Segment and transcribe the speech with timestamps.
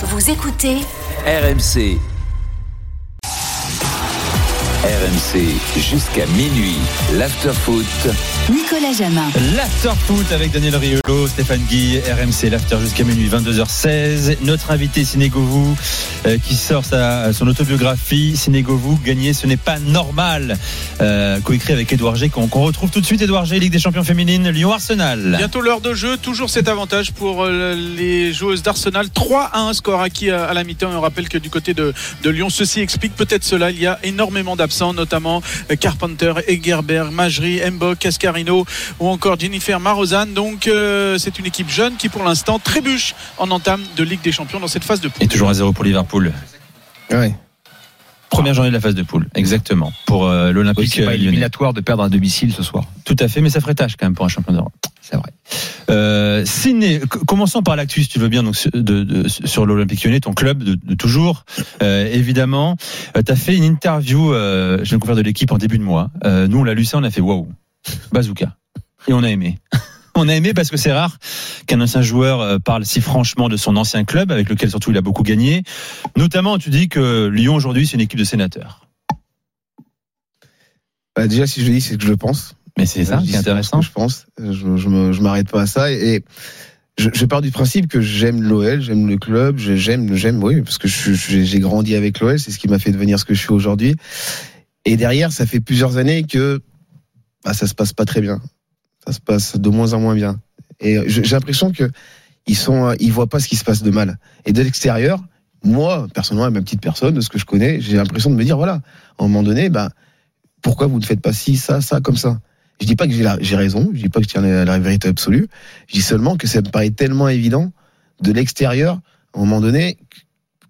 [0.00, 0.76] Vous écoutez
[1.26, 1.98] RMC.
[4.84, 6.78] RMC jusqu'à minuit.
[7.14, 7.84] L'afterfoot.
[8.50, 9.28] Nicolas Jamin.
[9.56, 14.38] L'afterfoot avec Daniel Riolo, Stéphane Guy, RMC, l'after jusqu'à minuit, 22h16.
[14.42, 15.76] Notre invité Sinégovou
[16.26, 18.38] euh, qui sort sa, son autobiographie.
[18.38, 20.56] Sinégovou, gagner, ce n'est pas normal.
[21.02, 23.20] Euh, coécrit avec Edouard G, qu'on retrouve tout de suite.
[23.20, 25.34] Edouard G, Ligue des champions féminines, Lyon-Arsenal.
[25.36, 29.10] Bientôt l'heure de jeu, toujours cet avantage pour euh, les joueuses d'Arsenal.
[29.10, 30.90] 3 à 1 score acquis à à la mi-temps.
[30.90, 31.92] Et on rappelle que du côté de,
[32.22, 33.70] de Lyon, ceci explique peut-être cela.
[33.70, 38.06] Il y a énormément d'absents, notamment euh, Carpenter, Egerberg, Majri, Mbok,
[38.44, 38.64] Cascarino
[39.00, 40.26] ou encore Jennifer Marozan.
[40.26, 44.32] Donc euh, c'est une équipe jeune qui pour l'instant trébuche en entame de Ligue des
[44.32, 45.22] champions dans cette phase de poule.
[45.24, 46.32] Et toujours à zéro pour Liverpool.
[47.10, 47.34] Ouais.
[48.30, 49.90] Première journée de la phase de poule, exactement.
[50.04, 52.84] Pour euh, Oui, l'Olympique c'est pas euh, éliminatoire de perdre à domicile ce soir.
[53.04, 54.74] Tout à fait, mais ça ferait tâche quand même pour un champion d'Europe.
[55.00, 55.30] C'est vrai.
[55.88, 60.04] Euh, Ciné, commençons par l'actu, si tu veux bien, donc sur- de, de- sur l'Olympique
[60.04, 61.46] Lyonnais, ton club de, de toujours.
[61.82, 62.76] Euh, évidemment,
[63.14, 66.10] tu as fait une interview, euh, je viens de de l'équipe en début de mois.
[66.26, 67.48] Euh, nous, on l'a lu ça, on a fait waouh,
[68.12, 68.56] bazooka,
[69.08, 69.58] et on a aimé.
[70.20, 71.16] On a aimé parce que c'est rare
[71.68, 74.96] qu'un ancien joueur euh, parle si franchement de son ancien club, avec lequel surtout il
[74.96, 75.62] a beaucoup gagné.
[76.16, 78.88] Notamment, tu dis que Lyon aujourd'hui, c'est une équipe de sénateurs.
[81.14, 82.54] Bah, déjà, si je le dis, c'est que je le pense.
[82.76, 83.80] Mais c'est ça Je qui est intéressant.
[83.80, 84.26] ce que Je pense.
[84.38, 85.92] Je, je me- je m'arrête pas à ça.
[85.92, 86.24] Et
[86.98, 90.62] je, je pars du principe que j'aime l'OL, j'aime le club, je- j'aime, j'aime, oui,
[90.62, 93.24] parce que je- je- j'ai grandi avec l'OL, c'est ce qui m'a fait devenir ce
[93.24, 93.94] que je suis aujourd'hui.
[94.84, 96.60] Et derrière, ça fait plusieurs années que
[97.44, 98.40] bah, ça se passe pas très bien.
[99.06, 100.40] Ça se passe de moins en moins bien.
[100.80, 101.90] Et j'ai l'impression que
[102.46, 104.18] ils sont, euh, ils voient pas ce qui se passe de mal.
[104.46, 105.22] Et de l'extérieur,
[105.64, 108.56] moi, personnellement, ma petite personne, de ce que je connais, j'ai l'impression de me dire,
[108.56, 108.74] voilà,
[109.18, 109.90] à un moment donné, bah,
[110.62, 112.40] pourquoi vous ne faites pas ci, ça, ça, comme ça?
[112.80, 115.08] Je dis pas que j'ai raison, je dis pas que je tiens la, la vérité
[115.08, 115.48] absolue,
[115.88, 117.72] je dis seulement que ça me paraît tellement évident
[118.22, 119.00] de l'extérieur,
[119.34, 119.98] à un moment donné,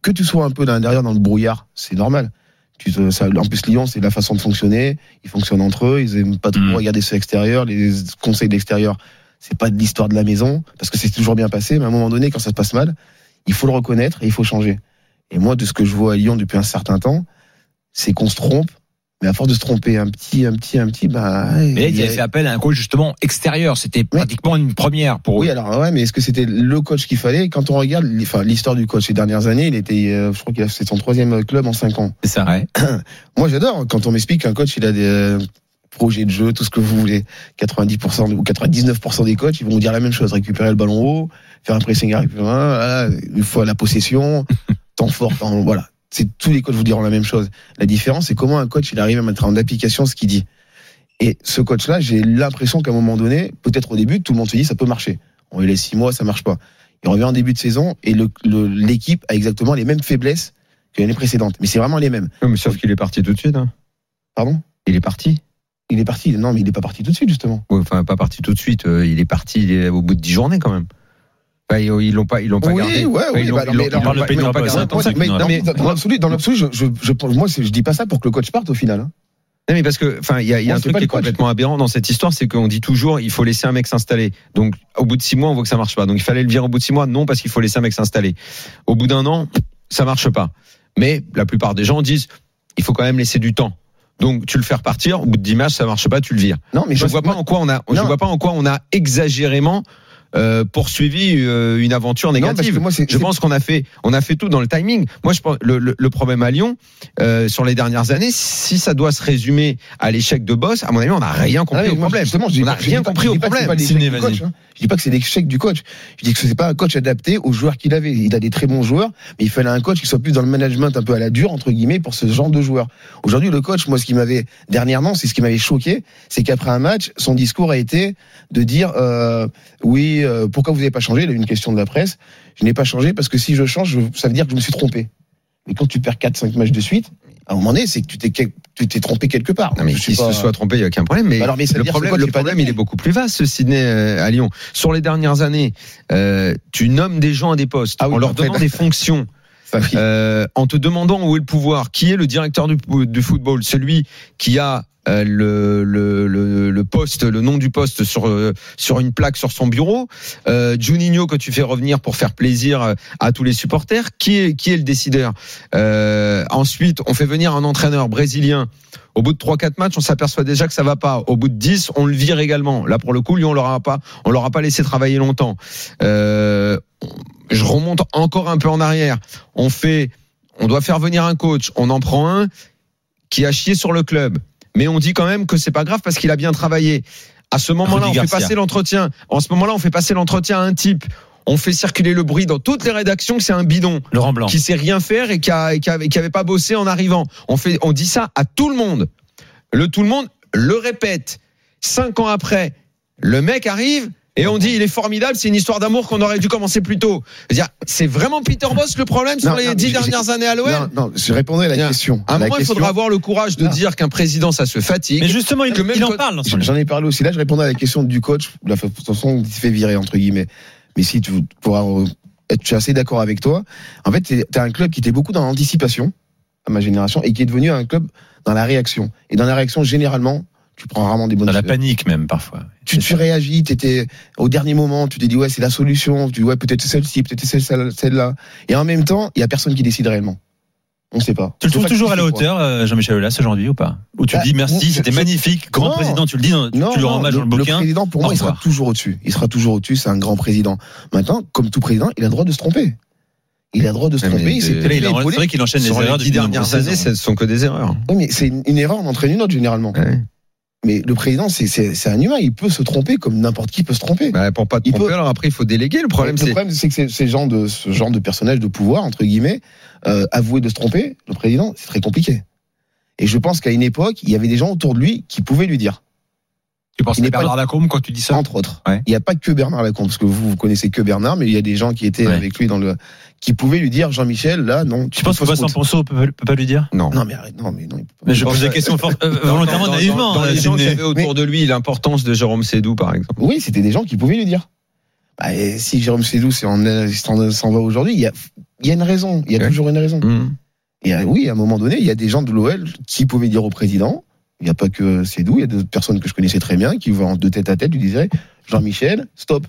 [0.03, 2.31] que tu sois un peu dans l'intérieur, dans le brouillard, c'est normal.
[2.79, 4.99] Tu te- ça- en plus, Lyon, c'est la façon de fonctionner.
[5.25, 6.01] Ils fonctionnent entre eux.
[6.01, 6.75] Ils aiment pas trop Mm.
[6.75, 7.65] regarder ceux extérieurs.
[7.65, 8.97] Les conseils de l'extérieur,
[9.41, 11.79] c'est pas de l'histoire de la maison, parce que c'est toujours bien passé.
[11.79, 12.95] Mais à un moment donné, quand ça se passe mal,
[13.47, 14.79] il faut le reconnaître et il faut changer.
[15.31, 17.25] Et moi, de ce que je vois à Lyon depuis un certain temps,
[17.93, 18.71] c'est qu'on se trompe.
[19.21, 21.49] Mais à force de se tromper un petit, un petit, un petit, bah.
[21.53, 23.77] Mais là, il a fait appel à un coach justement extérieur.
[23.77, 25.41] C'était pratiquement une première pour eux.
[25.41, 27.49] Oui, alors ouais, mais est-ce que c'était le coach qu'il fallait?
[27.49, 30.53] Quand on regarde, enfin, l'histoire du coach ces dernières années, il était, euh, je crois
[30.53, 32.13] qu'il a fait son troisième club en cinq ans.
[32.23, 32.47] C'est ça.
[33.37, 35.39] Moi, j'adore quand on m'explique qu'un coach, il a des euh,
[35.91, 37.25] projets de jeu, tout ce que vous voulez.
[37.61, 41.03] 90% ou 99% des coachs, ils vont vous dire la même chose récupérer le ballon
[41.05, 41.29] haut,
[41.65, 44.47] faire un pressing à récupérer, une fois la possession,
[44.97, 45.89] temps fort, temps, voilà.
[46.11, 47.51] C'est tous les coachs vous diront la même chose.
[47.79, 50.45] La différence, c'est comment un coach il arrive à mettre en application ce qu'il dit.
[51.21, 54.49] Et ce coach-là, j'ai l'impression qu'à un moment donné, peut-être au début, tout le monde
[54.51, 55.19] se dit ça peut marcher.
[55.51, 56.57] On lui laisse six mois, ça marche pas.
[57.05, 58.15] Il revient en début de saison et
[58.45, 60.53] l'équipe a exactement les mêmes faiblesses
[60.93, 61.55] que l'année précédente.
[61.61, 62.29] Mais c'est vraiment les mêmes.
[62.43, 63.57] Oui, mais sauf qu'il est parti tout de suite.
[63.57, 63.69] hein.
[64.35, 64.61] Pardon?
[64.87, 65.43] Il est parti.
[65.91, 66.37] Il est parti.
[66.37, 67.65] Non, mais il n'est pas parti tout de suite, justement.
[67.71, 68.87] Oui, enfin, pas parti tout de suite.
[68.87, 70.87] euh, Il est parti est au bout de 10 journées quand même.
[71.71, 73.05] Enfin, ils l'ont pas, ils l'ont pas oui, gardé.
[73.05, 73.33] ouais, oui.
[73.33, 75.63] bah, ils l'ont- de pas- gardé.
[75.63, 75.73] Non.
[75.75, 78.33] dans l'absolu, dans l'absolu, je, je, je, moi, je dis pas ça pour que le
[78.33, 79.01] coach parte au final.
[79.01, 79.11] hein.
[79.69, 81.77] Non, mais parce que, enfin, il y a, y un truc qui est complètement aberrant
[81.77, 84.33] dans cette histoire, c'est qu'on dit toujours, il faut laisser un mec s'installer.
[84.55, 86.07] Donc, au bout de six mois, on voit que ça marche pas.
[86.07, 87.07] Donc, il fallait le virer au bout de six mois.
[87.07, 88.35] Non, parce qu'il faut laisser un mec s'installer.
[88.87, 89.47] Au bout d'un an,
[89.91, 90.49] ça marche pas.
[90.99, 92.29] Mais la plupart des gens disent,
[92.79, 93.77] il faut quand même laisser du temps.
[94.21, 95.21] Donc, tu le fais repartir.
[95.21, 96.57] Au bout de 10 matchs, ça marche pas, tu le vires.
[96.73, 98.07] Non, mais je vois pas moi- en quoi on a, je Non.
[98.07, 99.83] vois pas en quoi on a exagérément
[100.37, 102.79] euh, poursuivi euh, une aventure négative.
[102.81, 105.07] moi, je pense qu'on a fait, on a fait tout dans le timing.
[105.25, 106.77] Moi, je pense le, le, le problème à Lyon
[107.21, 110.93] euh, sur les dernières années, si ça doit se résumer à l'échec de Boss, à
[110.93, 112.25] mon avis, on n'a rien Ah, compris mais au moi, problème.
[112.25, 113.67] Justement, je dis on n'a pas- je dis rien pas- compris au que c'est problème.
[113.67, 114.53] pas l'échec du coach, hein.
[114.75, 115.79] Je dis pas que c'est l'échec du coach.
[116.21, 118.13] Je dis que c'est pas un coach adapté aux joueurs qu'il avait.
[118.13, 120.43] Il a des très bons joueurs, mais il fallait un coach qui soit plus dans
[120.43, 122.87] le management un peu à la dure entre guillemets pour ce genre de joueurs.
[123.25, 126.71] Aujourd'hui, le coach, moi, ce qui m'avait dernièrement, c'est ce qui m'avait choqué, c'est qu'après
[126.71, 128.15] un match, son discours a été
[128.53, 129.49] de dire euh,
[130.25, 131.23] euh, pourquoi vous n'avez pas changé?
[131.25, 132.19] Il a eu une question de la presse.
[132.57, 134.57] Je n'ai pas changé parce que si je change, je- ça veut dire que je
[134.57, 135.09] me suis trompé.
[135.67, 137.11] Mais quand tu perds 4-5 matchs de suite,
[137.47, 138.31] à un moment donné, c'est que tu t'es
[138.75, 139.75] tu t'es trompé quelque part.
[139.77, 141.27] Non, mais qu'il pas- se soit trompé, il n'y a aucun problème.
[141.29, 143.37] Mais, Alors, mais ça veut le problème, coach le problème il est beaucoup plus vaste,
[143.37, 144.51] ce Sydney euh, à Lyon.
[144.73, 145.73] Sur les dernières années,
[146.13, 148.69] euh, tu nommes des gens à des postes, Ah oui, en leur donnant bah- des
[148.69, 149.27] fonctions,
[149.95, 152.77] euh, en te demandant où est le pouvoir, qui est le directeur du,
[153.07, 154.05] du football, celui
[154.39, 154.85] qui a
[155.25, 159.53] le, le, le, le poste, le nom du poste sur euh, sur une plaque sur
[159.53, 160.09] son bureau.
[160.49, 164.17] Euh, Juninho que tu fais revenir pour faire plaisir euh, à tous les supporters.
[164.19, 165.33] Qui est qui est le décideur?
[165.75, 168.69] Euh, Ensuite, on fait venir un entraîneur brésilien.
[169.15, 171.25] Au bout de 3-4 matchs, on s'aperçoit déjà que ça va pas.
[171.27, 172.87] Au bout de 10, on le vire également.
[172.87, 175.57] Là, pour le coup, lui, on l'aura pas, on l'aura pas laissé travailler longtemps.
[176.03, 176.79] Euh,
[177.51, 179.19] je remonte encore un peu en arrière.
[179.55, 180.11] On fait,
[180.61, 181.73] on doit faire venir un coach.
[181.75, 182.49] On en prend un
[183.31, 184.39] qui a chié sur le club.
[184.79, 187.03] Mais on dit quand même que c'est pas grave parce qu'il a bien travaillé.
[187.51, 189.11] À ce moment-là, on fait passer l'entretien.
[189.29, 191.05] En ce moment-là, on fait passer l'entretien à un type.
[191.47, 194.47] On fait circuler le bruit dans toutes les rédactions que c'est un bidon Laurent Blanc.
[194.47, 196.87] qui sait rien faire et qui, a, et qui, avait, qui avait pas bossé en
[196.87, 197.25] arrivant.
[197.49, 199.09] On fait, on dit ça à tout le monde.
[199.73, 201.41] Le tout le monde le répète.
[201.81, 202.73] Cinq ans après,
[203.19, 204.11] le mec arrive
[204.43, 205.37] et on dit il est formidable.
[205.37, 207.23] C'est une histoire d'amour qu'on aurait dû commencer plus tôt.
[207.87, 210.71] C'est vraiment Peter Boss le problème sur Non, les non, dix dernières années à l'OL.
[210.71, 211.89] Non, non, je répondais à la Bien.
[211.89, 212.23] question.
[212.27, 213.71] À un il question- faudra avoir le courage de Non.
[213.71, 215.21] dire qu'un président, ça se fatigue.
[215.21, 216.41] Mais justement, il, Que même il en parle.
[216.61, 217.23] J'en ai parlé aussi.
[217.23, 219.97] Là, je répondais à la question du coach, de la façon il se fait virer,
[219.97, 220.47] entre guillemets.
[220.97, 221.85] Mais si tu pourras
[222.51, 223.63] être, je suis assez d'accord avec toi.
[224.05, 226.13] En fait, t'es- t'as un club qui était beaucoup dans l'anticipation,
[226.67, 228.07] à ma génération, et qui est devenu un club
[228.45, 229.11] dans la réaction.
[229.31, 230.45] Et dans la réaction, généralement,
[230.79, 232.61] tu prends rarement des bonnes Dans la panique même parfois.
[232.87, 234.07] Tu, tu réagis, t'étais
[234.39, 237.23] au dernier moment, tu t'es dit ouais c'est la solution, tu dis ouais peut-être celle-ci,
[237.23, 238.35] peut-être celle- celle- celle-là.
[238.69, 240.39] Et en même temps, il y a personne qui décide réellement.
[241.11, 241.57] On sait pas.
[241.59, 244.37] Tu le trouves toujours à la hauteur, euh, Jean-Michel Aulas, aujourd'hui ou pas Ou tu
[244.37, 245.95] Bah, dis merci, c'était magnifique, grand Non.
[245.95, 247.77] président, tu le dis, tu, Non, tu lui rends hommage le, dans le le bouquin.
[247.79, 249.19] président, pour moi, il sera toujours au-dessus.
[249.25, 249.97] Il sera toujours au-dessus.
[249.97, 250.77] C'est un grand président.
[251.15, 252.95] Maintenant, comme tout président, il a le droit de se tromper.
[253.73, 254.61] Il a le droit de se mais tromper.
[254.61, 257.97] C'est vrai qu'il enchaîne les erreurs les dix dernières années, ce sont que des erreurs.
[258.11, 259.93] Oui, mais c'est une, une erreur, on entraîne une autre généralement.
[259.97, 260.23] Ouais.
[260.87, 262.37] Mais le président, c'est- un humain.
[262.41, 264.31] Il peut se tromper comme n'importe qui peut se tromper.
[264.31, 266.01] Bah, pour pas te Il tromper, peut- alors après, il faut déléguer.
[266.03, 266.51] Le problème, le c'est.
[266.53, 269.61] problème, c'est que ces- ces gens de ce genre de personnage de pouvoir entre guillemets,
[270.07, 272.43] euh, avouer de se tromper, le président, c'est très compliqué.
[273.19, 275.43] Et je pense qu'à une époque, il y avait des gens autour de lui qui
[275.43, 276.03] pouvaient lui dire,
[276.99, 278.83] Tu penses Il à n'est pas- Bernard Lacombe quand tu dis ça entre autres.
[278.87, 279.01] Ouais.
[279.07, 281.47] Il n'y a pas que Bernard Lacombe, parce que vous, vous connaissez que Bernard, mais
[281.47, 282.33] il y a des gens qui étaient Ouais.
[282.35, 282.97] avec lui dans le,
[283.41, 285.09] qui pouvaient lui dire, Jean-Michel, là, non.
[285.09, 285.69] Tu penses que Vincent.
[285.69, 286.89] Ponceau peut, peut pas lui dire?
[286.93, 287.11] Non.
[287.11, 287.99] Non, mais arrête, non, mais non.
[287.99, 288.27] il peut pas.
[288.27, 290.35] Mais je pose la que- question euh, Dans- volontairement, dans- dans- naïvement.
[290.35, 293.41] Dans, hein, les gens qui avaient autour de lui l'importance de Jérôme Sédou, par exemple.
[293.41, 294.69] Oui, c'était des gens qui pouvaient lui dire.
[295.39, 296.77] Bah, et si Jérôme Sédou s'en
[297.13, 298.33] s'en- s'en va aujourd'hui, il y a,
[298.83, 299.45] il y a une raison.
[299.47, 299.69] Il y a Ouais.
[299.69, 300.19] toujours une raison.
[300.19, 300.51] Mmh.
[301.05, 303.25] Et euh, oui, à un moment donné, il y a des gens de l'OL qui
[303.25, 304.25] pouvaient dire au président,
[304.61, 306.77] il n'y a pas que Sédou, il y a d'autres personnes que je connaissais très
[306.77, 308.29] bien qui, vont de tête à tête, lui disaient
[308.67, 309.67] Jean-Michel, stop.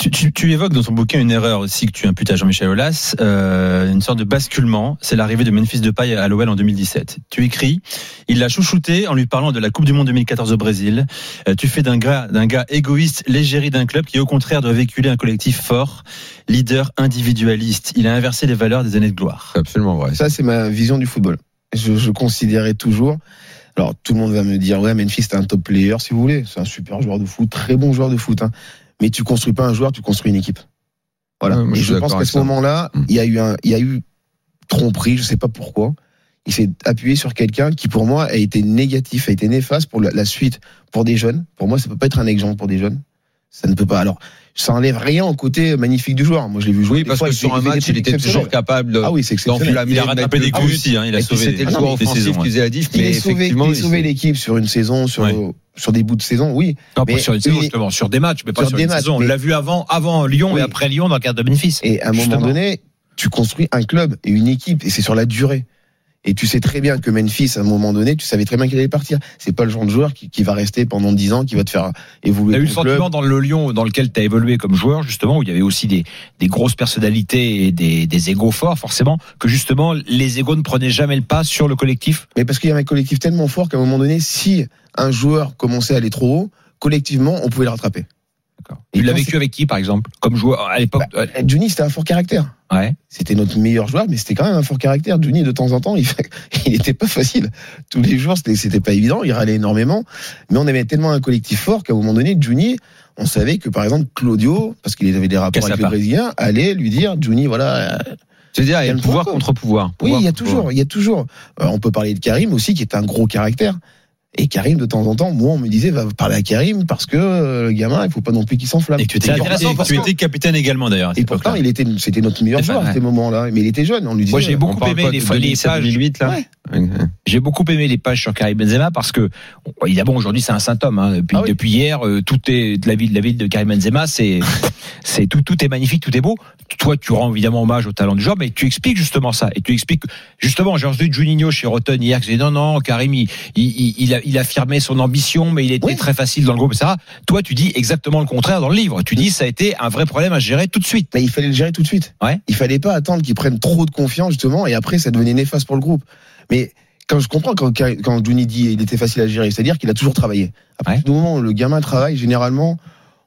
[0.00, 2.68] Tu, tu- tu évoques dans ton bouquin une erreur aussi que tu imputes à Jean-Michel
[2.68, 4.96] Aulas, euh, une sorte de basculement.
[5.00, 7.16] C'est l'arrivée de Memphis Depay à l'OL en 2017.
[7.30, 7.80] Tu écris,
[8.28, 11.04] il l'a chouchouté en lui parlant de la Coupe du Monde 2014 au Brésil.
[11.48, 14.72] Euh, tu fais d'un gars, d'un gars égoïste l'égérie d'un club qui, au contraire, doit
[14.72, 16.04] véhiculer un collectif fort,
[16.48, 17.92] leader individualiste.
[17.96, 19.52] Il a inversé les valeurs des années de gloire.
[19.56, 20.14] Absolument vrai.
[20.14, 21.38] Ça, c'est ma vision du football.
[21.74, 23.16] Je, je considérais toujours.
[23.78, 26.20] Alors, tout le monde va me dire, ouais, Memphis, c'est un top player, si vous
[26.20, 26.44] voulez.
[26.46, 28.42] C'est un super joueur de foot, très bon joueur de foot.
[28.42, 28.50] Hein.
[29.00, 30.58] Mais tu construis pas un joueur, tu construis une équipe.
[31.40, 31.62] Voilà.
[31.62, 33.04] Ouais, je pense qu'à ce moment-là, Mm.
[33.08, 34.02] il y a eu un, il y a eu
[34.66, 35.94] tromperie, je sais pas pourquoi.
[36.46, 40.00] Il s'est appuyé sur quelqu'un qui, pour moi, a été négatif, a été néfaste pour
[40.00, 40.60] la, la suite,
[40.90, 41.44] pour des jeunes.
[41.56, 43.00] Pour moi, ça peut pas être un exemple pour des jeunes.
[43.50, 44.00] Ça ne peut pas.
[44.00, 44.18] Alors,
[44.54, 46.48] ça enlève rien au côté magnifique du joueur.
[46.48, 46.98] Moi, je l'ai vu jouer.
[46.98, 49.34] Oui, parce fois, que sur un match, il était toujours capable de- Ah oui, c'est
[49.34, 49.70] exceptionnel.
[49.88, 51.92] Il a de rattrapé des coups aussi, hein, il a puis sauvé c'était le joueur
[51.92, 55.06] offensif qui faisait la diff, Il mais est sauvé, effectivement, il l'équipe sur une saison,
[55.06, 55.26] sur,
[55.76, 56.76] sur des bouts de saison, oui.
[56.96, 58.82] Non, pas Mais sur une saison, justement, sur des matchs, mais pas sur sur, des
[58.84, 59.16] une matchs, saison.
[59.16, 60.60] On l'a vu avant, avant Lyon Oui.
[60.60, 61.78] et après Lyon dans le cadre de Memphis.
[61.82, 62.36] Et à un Justement.
[62.40, 62.80] moment donné,
[63.16, 65.64] tu construis un club et une équipe, et c'est sur la durée.
[66.24, 68.66] Et tu sais très bien que Memphis, à un moment donné, tu savais très bien
[68.66, 69.18] qu'il allait partir.
[69.38, 71.64] C'est pas le genre de joueur qui, qui va rester pendant 10 ans, qui va
[71.64, 71.92] te faire
[72.24, 72.54] évoluer.
[72.54, 72.86] T'as eu le club.
[72.86, 75.52] sentiment dans le Lyon dans lequel tu as évolué comme joueur, justement, où il y
[75.52, 76.04] avait aussi des,
[76.40, 80.90] des grosses personnalités et des, des égos forts, forcément, que justement, les égos ne prenaient
[80.90, 82.28] jamais le pas sur le collectif?
[82.36, 85.10] Mais parce qu'il y avait un collectif tellement fort qu'à un moment donné, si un
[85.12, 88.06] joueur commençait à aller trop haut, collectivement, on pouvait le rattraper.
[88.92, 91.82] Et Tu l'as vécu avec qui, par exemple, comme joueur à l'époque Bah, Juni, c'était
[91.82, 92.54] un fort caractère.
[92.72, 92.94] Ouais.
[93.08, 95.20] C'était notre meilleur joueur, mais c'était quand même un fort caractère.
[95.22, 96.28] Juni, de temps en temps, il, fait-
[96.66, 97.50] il était pas facile.
[97.90, 99.22] Tous les jours, c'était, pas évident.
[99.22, 100.04] Il râlait énormément.
[100.50, 102.76] Mais on avait tellement un collectif fort qu'à un moment donné, Juni,
[103.16, 106.74] on savait que, par exemple, Claudio, parce qu'il avait des rapports avec le Brésilien, allait
[106.74, 107.94] lui dire, Juni, voilà.
[107.94, 107.98] euh,
[108.52, 109.92] C'est-à-dire, il y a Il y a le pouvoir contre pouvoir.
[110.02, 111.26] Oui, il y a toujours, il y a toujours.
[111.60, 113.78] Euh, on peut parler de Karim aussi, qui est un gros caractère.
[114.36, 117.06] Et Karim, de temps en temps, moi, on me disait, va parler à Karim parce
[117.06, 119.00] que euh, le gamin, il faut pas non plus qu'il s'enflamme.
[119.00, 121.12] Et que tu C'est étais, intéressant parce tu que- étais capitaine également d'ailleurs.
[121.16, 122.92] Et pourtant, il était, c'était notre meilleur joueur à ouais.
[122.92, 123.48] ces moments-là.
[123.52, 124.32] Mais il était jeune, on lui disait.
[124.34, 125.82] Moi, j'ai euh, beaucoup aimé les, les 2007, pages.
[125.82, 126.44] 2008, là Ouais.
[127.26, 129.28] J'ai beaucoup aimé les pages sur Karim Benzema parce que
[129.64, 130.98] bon, évidemment aujourd'hui c'est un symptôme.
[130.98, 131.16] Hein.
[131.16, 131.48] Depuis, Ah oui.
[131.50, 134.40] depuis hier, euh, tout est de la ville, de la ville de Karim Benzema, c'est
[135.04, 136.36] c'est tout, tout est magnifique, tout est beau.
[136.78, 139.62] Toi, tu rends évidemment hommage au talent du joueur, mais tu expliques justement ça et
[139.62, 140.08] tu expliques que,
[140.38, 140.76] justement.
[140.76, 144.20] J'ai entendu Juninho chez Rotten hier qui disait non non Karim il, il, il, a,
[144.24, 145.96] il affirmait son ambition, mais il était Oui.
[145.96, 146.92] très facile dans le groupe, etc.
[147.26, 149.02] Toi, tu dis exactement le contraire dans le livre.
[149.02, 151.08] Tu dis ça a été un vrai problème à gérer tout de suite.
[151.14, 152.14] Mais il fallait le gérer tout de suite.
[152.22, 152.40] Ouais.
[152.48, 155.66] Il fallait pas attendre qu'il prenne trop de confiance justement et après ça devenait néfaste
[155.66, 156.04] pour le groupe.
[156.50, 156.72] Mais
[157.08, 159.94] quand je comprends quand quand Johnny dit il était facile à gérer, c'est-à-dire qu'il a
[159.94, 160.52] toujours travaillé.
[160.78, 161.04] À partir Ouais.
[161.04, 162.76] du moment où le gamin travaille, généralement,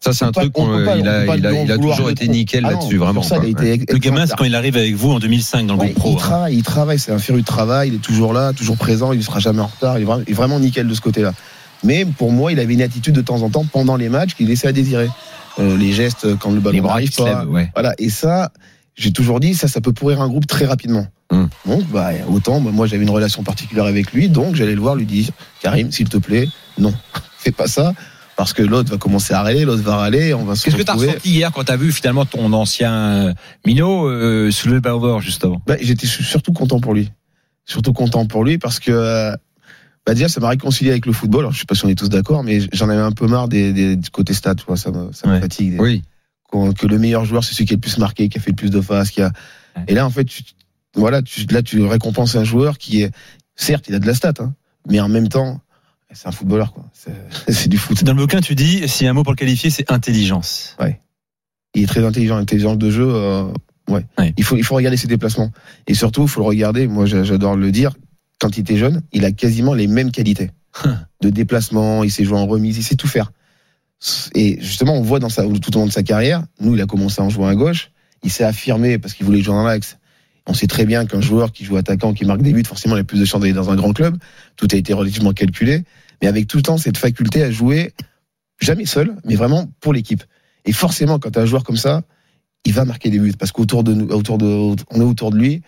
[0.03, 2.97] Ça, c'est un pas- truc, qu'on- il il il a toujours été nickel Ah là-dessus,
[2.97, 3.21] vraiment.
[3.21, 5.89] ça, il Le gamin, c'est quand il arrive avec vous en 2005 dans le Ouais,
[5.91, 6.09] groupe pro.
[6.11, 6.17] il hein.
[6.17, 9.19] travaille, il travaille, c'est un féru de travail, il est toujours là, toujours présent, il
[9.19, 11.33] ne sera jamais en retard, il est vraiment nickel de ce côté-là.
[11.83, 14.45] Mais pour moi, il avait une attitude de temps en temps pendant les matchs qui
[14.45, 15.09] laissait à désirer.
[15.59, 17.25] Euh, les gestes quand le ballon n'arrive pas.
[17.41, 17.69] lèvent, ouais.
[17.75, 18.51] Voilà, et ça,
[18.95, 21.05] j'ai toujours dit, ça, ça peut pourrir un groupe très rapidement.
[21.31, 21.50] Hum.
[21.65, 24.95] Donc, bah, autant, bah, moi, j'avais une relation particulière avec lui, donc j'allais le voir,
[24.95, 25.29] lui dire,
[25.61, 26.47] Karim, s'il te plaît,
[26.77, 26.93] non,
[27.38, 27.93] fais pas ça,
[28.35, 30.81] parce que l'autre va commencer à râler, l'autre va râler, on va se Qu'est-ce que
[30.83, 33.33] tu as ressenti hier quand tu as vu finalement ton ancien euh,
[33.65, 35.61] minot euh, soulever le ballon d'or justement?
[35.67, 37.11] Bah, j'étais surtout content pour lui.
[37.65, 39.31] Surtout content pour lui parce que euh,
[40.05, 41.41] bah déjà ça m'a réconcilié avec le football.
[41.41, 43.47] Alors, je sais pas si on est tous d'accord, mais j'en avais un peu marre
[43.47, 44.55] des, des du côté stats.
[44.55, 45.39] tu vois, ça me, ça me Ouais.
[45.41, 45.79] fatigue.
[45.79, 46.01] Oui.
[46.77, 48.55] Que le meilleur joueur c'est celui qui a le plus marqué, qui a fait le
[48.55, 49.27] plus de passes, qui a.
[49.77, 49.83] Ouais.
[49.88, 50.41] Et là en fait, tu,
[50.95, 53.12] voilà, tu, là tu récompenses un joueur qui est,
[53.55, 54.53] certes, il a de la stat, hein,
[54.89, 55.62] mais en même temps,
[56.12, 56.86] c'est un footballeur quoi.
[57.48, 58.03] C'est du foot.
[58.03, 60.75] Dans le bouquin, tu dis, s'il y a un mot pour le qualifier, c'est intelligence.
[61.74, 63.07] Il est très intelligent, intelligent de jeu.
[63.07, 63.45] euh,
[63.89, 64.05] ouais.
[64.17, 64.33] Ouais.
[64.38, 65.51] Il faut, il faut regarder ses déplacements.
[65.88, 66.86] Et surtout, il faut le regarder.
[66.88, 67.93] Moi, j'a- j'adore le dire.
[68.41, 70.51] Quand il était jeune, il a quasiment les mêmes qualités
[71.21, 72.03] de déplacement.
[72.03, 73.31] Il sait jouer en remise, il sait tout faire.
[74.36, 76.43] Et justement, on voit dans sa, tout au long de sa carrière.
[76.60, 77.91] Nous, il a commencé en jouant à gauche.
[78.24, 79.98] Il s'est affirmé parce qu'il voulait jouer dans l'axe.
[80.48, 83.01] On sait très bien qu'un joueur qui joue attaquant, qui marque des buts, forcément, il
[83.01, 84.17] a plus de chances d'aller dans un grand club.
[84.55, 85.83] Tout a été relativement calculé.
[86.21, 87.93] Mais avec tout le temps cette faculté à jouer,
[88.60, 90.24] jamais seul, mais vraiment pour l'équipe.
[90.65, 92.03] Et forcément, quand tu as un joueur comme ça,
[92.65, 95.38] il va marquer des buts parce qu'autour de nous, autour de, on est autour de
[95.38, 95.62] lui,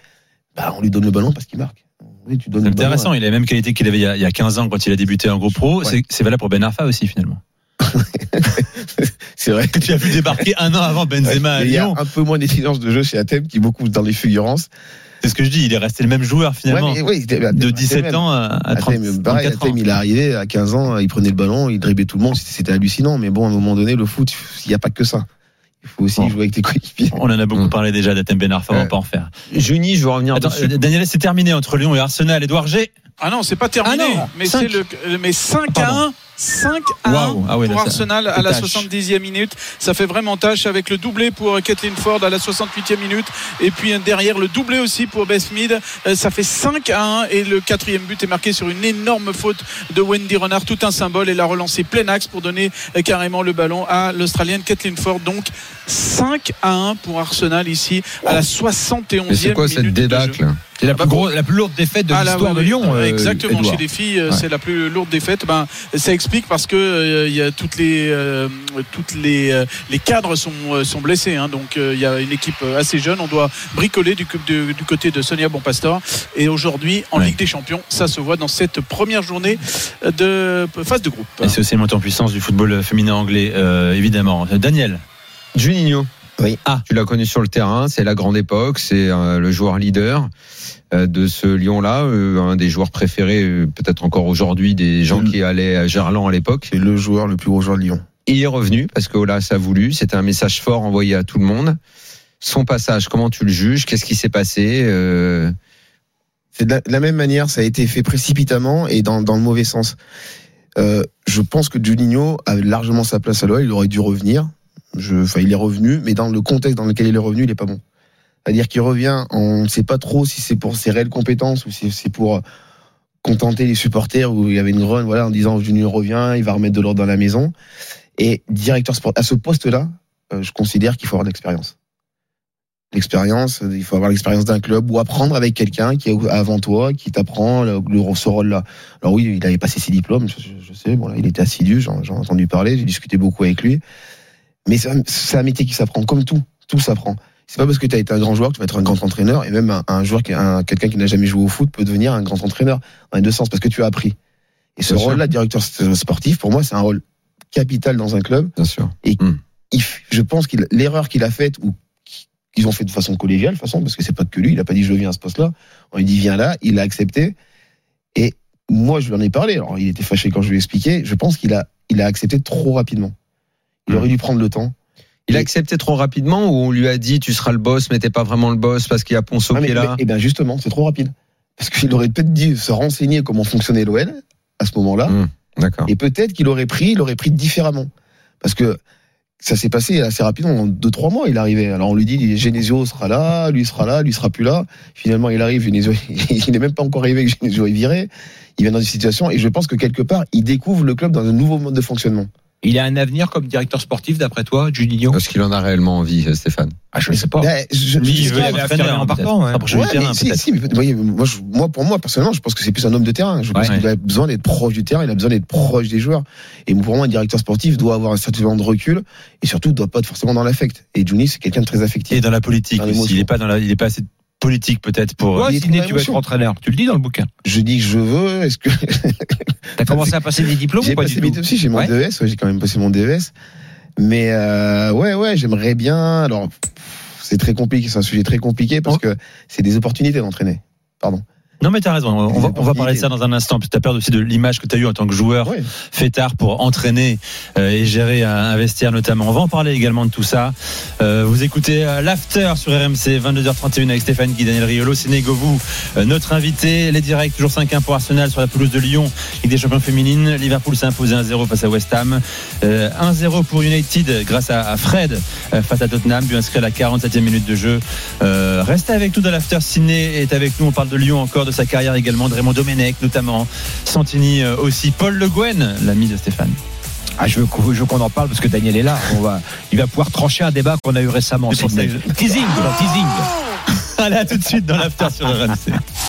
[0.55, 1.85] bah, on lui donne le ballon parce qu'il marque.
[2.25, 3.13] Oui, tu donnes C'est le ballon intéressant.
[3.13, 4.69] Il a la même qualité qu'il avait il y, a, il y a 15 ans
[4.69, 5.83] quand il a débuté en groupe pro.
[5.83, 6.03] Ouais.
[6.09, 7.41] C'est valable pour Ben Arfa aussi, finalement.
[9.35, 9.67] C'est vrai.
[9.67, 11.95] Que tu as vu débarquer un an avant Benzema à Il y a Lyon.
[11.97, 14.69] un peu moins d'exigence de jeu chez Athènes qui est beaucoup dans les fulgurances.
[15.21, 15.65] C'est ce que je dis.
[15.65, 16.91] Il est resté le même joueur, finalement.
[16.93, 18.15] Ouais, mais oui, de Athènes 17 même.
[18.15, 19.65] ans à, à 30, Athènes, pareil, 34 ans.
[19.65, 22.23] Athènes, il est arrivé à 15 ans, il prenait le ballon, il driblait tout le
[22.23, 23.17] monde, c'était c'était hallucinant.
[23.17, 24.33] Mais bon, à un moment donné, le foot,
[24.65, 25.25] il n'y a pas que ça.
[25.83, 26.29] Il faut aussi Bon.
[26.29, 27.09] jouer avec tes coéquipiers.
[27.13, 27.69] On en a beaucoup Hum.
[27.69, 29.29] parlé déjà d'Atem Ben Arfa, on va pas en faire.
[29.53, 30.63] Juni, je veux revenir Attends, dessus.
[30.63, 32.43] euh, Daniel, c'est terminé entre Lyon et Arsenal.
[32.43, 32.91] Edouard G.
[33.19, 34.03] Ah non, c'est pas terminé.
[34.07, 34.67] Ah non, mais cinq.
[34.71, 35.99] c'est le mais 5 à Pardon.
[36.07, 36.13] 1.
[36.35, 37.45] 5 à 1 Waouh.
[37.47, 38.61] Ah ouais, pour là, Arsenal à la tâche.
[38.63, 39.51] 70e minute.
[39.77, 43.25] Ça fait vraiment tâche avec le doublé pour Kathleen Ford à la 68e minute.
[43.61, 45.79] Et puis euh, derrière le doublé aussi pour Beth Mead.
[46.07, 49.31] Euh, Ça fait 5 à 1 et le quatrième but est marqué sur une énorme
[49.31, 49.63] faute
[49.93, 50.65] de Wendy Renard.
[50.65, 52.71] Tout un symbole et la relancée plein axe pour donner
[53.05, 55.19] carrément le ballon à l'Australienne Kathleen Ford.
[55.19, 55.45] Donc
[55.87, 60.45] 5 à 1 pour Arsenal ici à la 71e Mais c'est quoi minute cette débâcle
[60.79, 62.61] C'est la plus, grosse, la plus lourde défaite de Ah, là, l'histoire de.
[62.61, 62.95] Lyon.
[62.95, 63.59] euh, Exactement.
[63.59, 63.73] Edouard.
[63.73, 64.35] Chez les filles, euh, Ouais.
[64.39, 65.45] c'est la plus lourde défaite.
[65.45, 68.47] Ben, ça explique parce que euh, il y a toutes les euh,
[68.91, 71.35] toutes les euh, les cadres sont euh, sont blessés.
[71.35, 71.47] hein.
[71.47, 73.19] donc euh, il y a une équipe assez jeune.
[73.19, 76.01] On doit bricoler du, coup- de- du côté de Sonia Bonpastor.
[76.35, 77.25] Et aujourd'hui, en Ouais.
[77.27, 79.57] Ligue des Champions, ça se voit dans cette première journée
[80.17, 81.27] de phase de groupe.
[81.43, 84.45] Et c'est aussi une montée en puissance du football féminin anglais, euh, évidemment.
[84.51, 84.99] Daniel.
[85.55, 86.05] Juninho.
[86.39, 86.57] Oui.
[86.65, 89.77] Ah, tu l'as connu sur le terrain, c'est la grande époque, c'est euh, le joueur
[89.77, 90.29] leader
[90.93, 95.23] euh, de ce Lyon-là, euh, un des joueurs préférés, euh, peut-être encore aujourd'hui, des gens
[95.23, 96.69] qui allaient à Gerland à l'époque.
[96.71, 98.01] C'est le joueur le plus gros joueur de Lyon.
[98.25, 99.93] Il est revenu parce que Olas a voulu.
[99.93, 101.77] C'était un message fort envoyé à tout le monde.
[102.39, 103.85] Son passage, comment tu le juges?
[103.85, 104.81] Qu'est-ce qui s'est passé?
[104.85, 105.51] Euh,
[106.51, 109.35] C'est de la, de la même manière, ça a été fait précipitamment et dans, dans
[109.35, 109.97] le mauvais sens.
[110.77, 114.49] Euh, je pense que Juninho a largement sa place à l'OL, il aurait dû revenir.
[114.97, 117.55] Je, il est revenu, mais dans le contexte dans lequel il est revenu, il est
[117.55, 117.79] pas bon.
[118.45, 121.71] C'est-à-dire qu'il revient, on ne sait pas trop si c'est pour ses réelles compétences ou
[121.71, 122.41] si c'est pour
[123.21, 126.43] contenter les supporters où il y avait une run, voilà, en disant Juninho revient, il
[126.43, 127.53] va remettre de l'ordre dans la maison.
[128.17, 129.89] Et directeur sport, à ce poste-là,
[130.33, 131.77] euh, je considère qu'il faut avoir de l'expérience.
[132.93, 136.59] L'expérience, euh, il faut avoir l'expérience d'un club ou apprendre avec quelqu'un qui est avant
[136.59, 138.63] toi, qui t'apprend le, le- ce rôle-là.
[139.01, 142.09] Alors oui, il avait passé ses diplômes, je, sais, bon, il était assidu, j'en ai
[142.11, 143.79] entendu parler, j'ai discuté beaucoup avec lui.
[144.67, 145.01] Mais c'est un,
[145.39, 147.15] un métier qui s'apprend, comme tout, tout s'apprend.
[147.47, 148.81] C'est pas parce que tu as été un grand joueur que tu vas être un
[148.83, 151.69] grand entraîneur, et même un, un joueur, un, quelqu'un qui n'a jamais joué au foot
[151.69, 152.79] peut devenir un grand entraîneur,
[153.11, 154.13] dans les deux sens, parce que tu as appris.
[154.77, 157.01] Et ce rôle-là, directeur sportif, pour moi, c'est un rôle
[157.51, 158.49] capital dans un club.
[158.55, 158.89] Bien sûr.
[159.71, 163.15] Il f- je pense qu'il l'erreur qu'il a faite ou qu'ils ont fait de façon
[163.17, 165.09] collégiale, de façon, parce que c'est pas que lui, il a pas dit je viens
[165.09, 165.51] à ce poste-là.
[165.91, 167.35] On lui dit viens là, il l'a accepté.
[168.69, 169.55] moi, je lui en ai parlé.
[169.55, 171.03] Alors, il était fâché quand je lui ai expliqué.
[171.05, 173.11] Je pense qu'il a, il a accepté trop rapidement.
[173.87, 173.97] Il Hmm.
[173.97, 174.73] aurait dû prendre le temps.
[175.29, 177.99] Il a accepté trop rapidement ou on lui a dit tu seras le boss, mais
[177.99, 179.95] t'es pas vraiment le boss parce qu'il y a Ponceau Ah, qui est là.
[179.97, 181.11] et bien justement, c'est trop rapide.
[181.57, 184.13] Parce qu'il aurait peut-être dû se renseigner comment fonctionnait l'OL
[184.59, 185.07] à ce moment-là.
[185.07, 185.27] Hmm.
[185.57, 185.85] D'accord.
[185.87, 187.85] Et peut-être qu'il aurait pris, il aurait pris différemment.
[188.41, 188.77] Parce que
[189.39, 190.61] ça s'est passé assez rapidement.
[190.61, 191.67] En deux, trois mois, il arrivait.
[191.67, 194.65] Alors on lui dit, Genesio sera là, lui sera là, lui sera plus là.
[194.93, 198.09] Finalement, il arrive, Genesio, il n'est même pas encore arrivé que Genesio est viré.
[198.57, 201.11] Il vient dans une situation et je pense que quelque part, il découvre le club
[201.13, 202.25] dans un nouveau mode de fonctionnement.
[202.65, 205.97] Il a un avenir comme directeur sportif, d'après toi, Juninho Parce qu'il en a réellement
[205.99, 206.69] envie, euh, Stéphane.
[206.93, 207.41] ah, Je ne sais pas.
[207.41, 209.17] Ben, je- Lui, il veut entraîneur, en peut-être.
[209.17, 209.51] partant, ouais.
[209.51, 210.39] Rapprocher du Ouais, terrain, mais si, peut-être.
[210.39, 212.85] si, mais vous voyez, moi, je- moi, pour moi, personnellement, je pense que c'est plus
[212.85, 213.41] un homme de terrain.
[213.43, 213.77] Je pense Ouais.
[213.79, 216.23] qu'il a besoin d'être proche du terrain, il a besoin d'être proche des joueurs.
[216.67, 219.01] Et pour moi, un directeur sportif doit avoir un certain nombre de recul
[219.41, 220.85] et surtout doit pas être forcément dans l'affect.
[220.95, 222.17] Et Juni, c'est quelqu'un de très affectif.
[222.17, 222.87] Et dans la politique Dans.
[222.87, 224.03] Il est pas dans la, il est pas assez
[224.43, 225.49] politique peut-être pour.
[225.49, 226.53] Sidney, dans tu veux être entraîneur.
[226.61, 227.25] Tu le dis dans le bouquin.
[227.45, 228.43] Je dis que je veux.
[228.43, 228.69] Est-ce que
[229.77, 231.69] T'as commencé à passer des diplômes j'ai ou pas passé du mes tout aussi, j'ai
[231.69, 231.87] mon Ouais.
[231.87, 233.31] DES, ouais, j'ai quand même passé mon DES.
[233.97, 236.23] Mais euh, ouais, ouais, j'aimerais bien.
[236.23, 236.49] Alors,
[237.21, 239.15] c'est très compliqué, c'est un sujet très compliqué parce que
[239.47, 240.61] c'est des opportunités d'entraîner.
[240.99, 241.21] Pardon.
[241.63, 242.09] Non mais t'as raison.
[242.09, 243.57] On va, on va parler de ça dans un instant.
[243.57, 245.63] Que t'as peur aussi de l'image que t'as eu en tant que joueur Ouais.
[245.91, 247.19] fait tard pour entraîner
[247.57, 249.29] euh, et gérer un, vestiaire notamment.
[249.29, 250.53] On va en parler également de tout ça.
[251.01, 255.57] Euh, vous écoutez euh, l'after sur RMC 22h31 avec Stéphane Guy, Daniel Riolo, Séné Govou,
[255.95, 256.91] euh, notre invité.
[256.91, 259.09] Les directs toujours 5-1 pour Arsenal sur la pelouse de Lyon,
[259.41, 260.35] Ligue des Champions féminines.
[260.35, 262.19] Liverpool s'est imposé 1-0 face à West Ham.
[262.65, 265.17] Euh, 1-0 pour United grâce à, Fred
[265.61, 267.79] face à Tottenham, but inscrit à la 47e minute de jeu.
[268.53, 269.57] Euh, restez avec nous dans l'after.
[269.61, 270.67] Ciné est avec nous.
[270.67, 273.47] On parle de Lyon encore, de sa carrière également, de Raymond Domenech notamment,
[273.83, 276.51] Santini euh, aussi, Paul Le Guen, l'ami de Stéphane.
[277.17, 278.97] Ah, je veux, qu'on- je veux qu'on en parle parce que Daniel est là.
[279.17, 279.41] On va,
[279.71, 281.49] il va pouvoir trancher un débat qu'on a eu récemment.
[282.15, 282.43] Teasing,
[282.77, 283.05] teasing.
[283.97, 285.73] Allez, à tout de suite dans l'after sur RMC.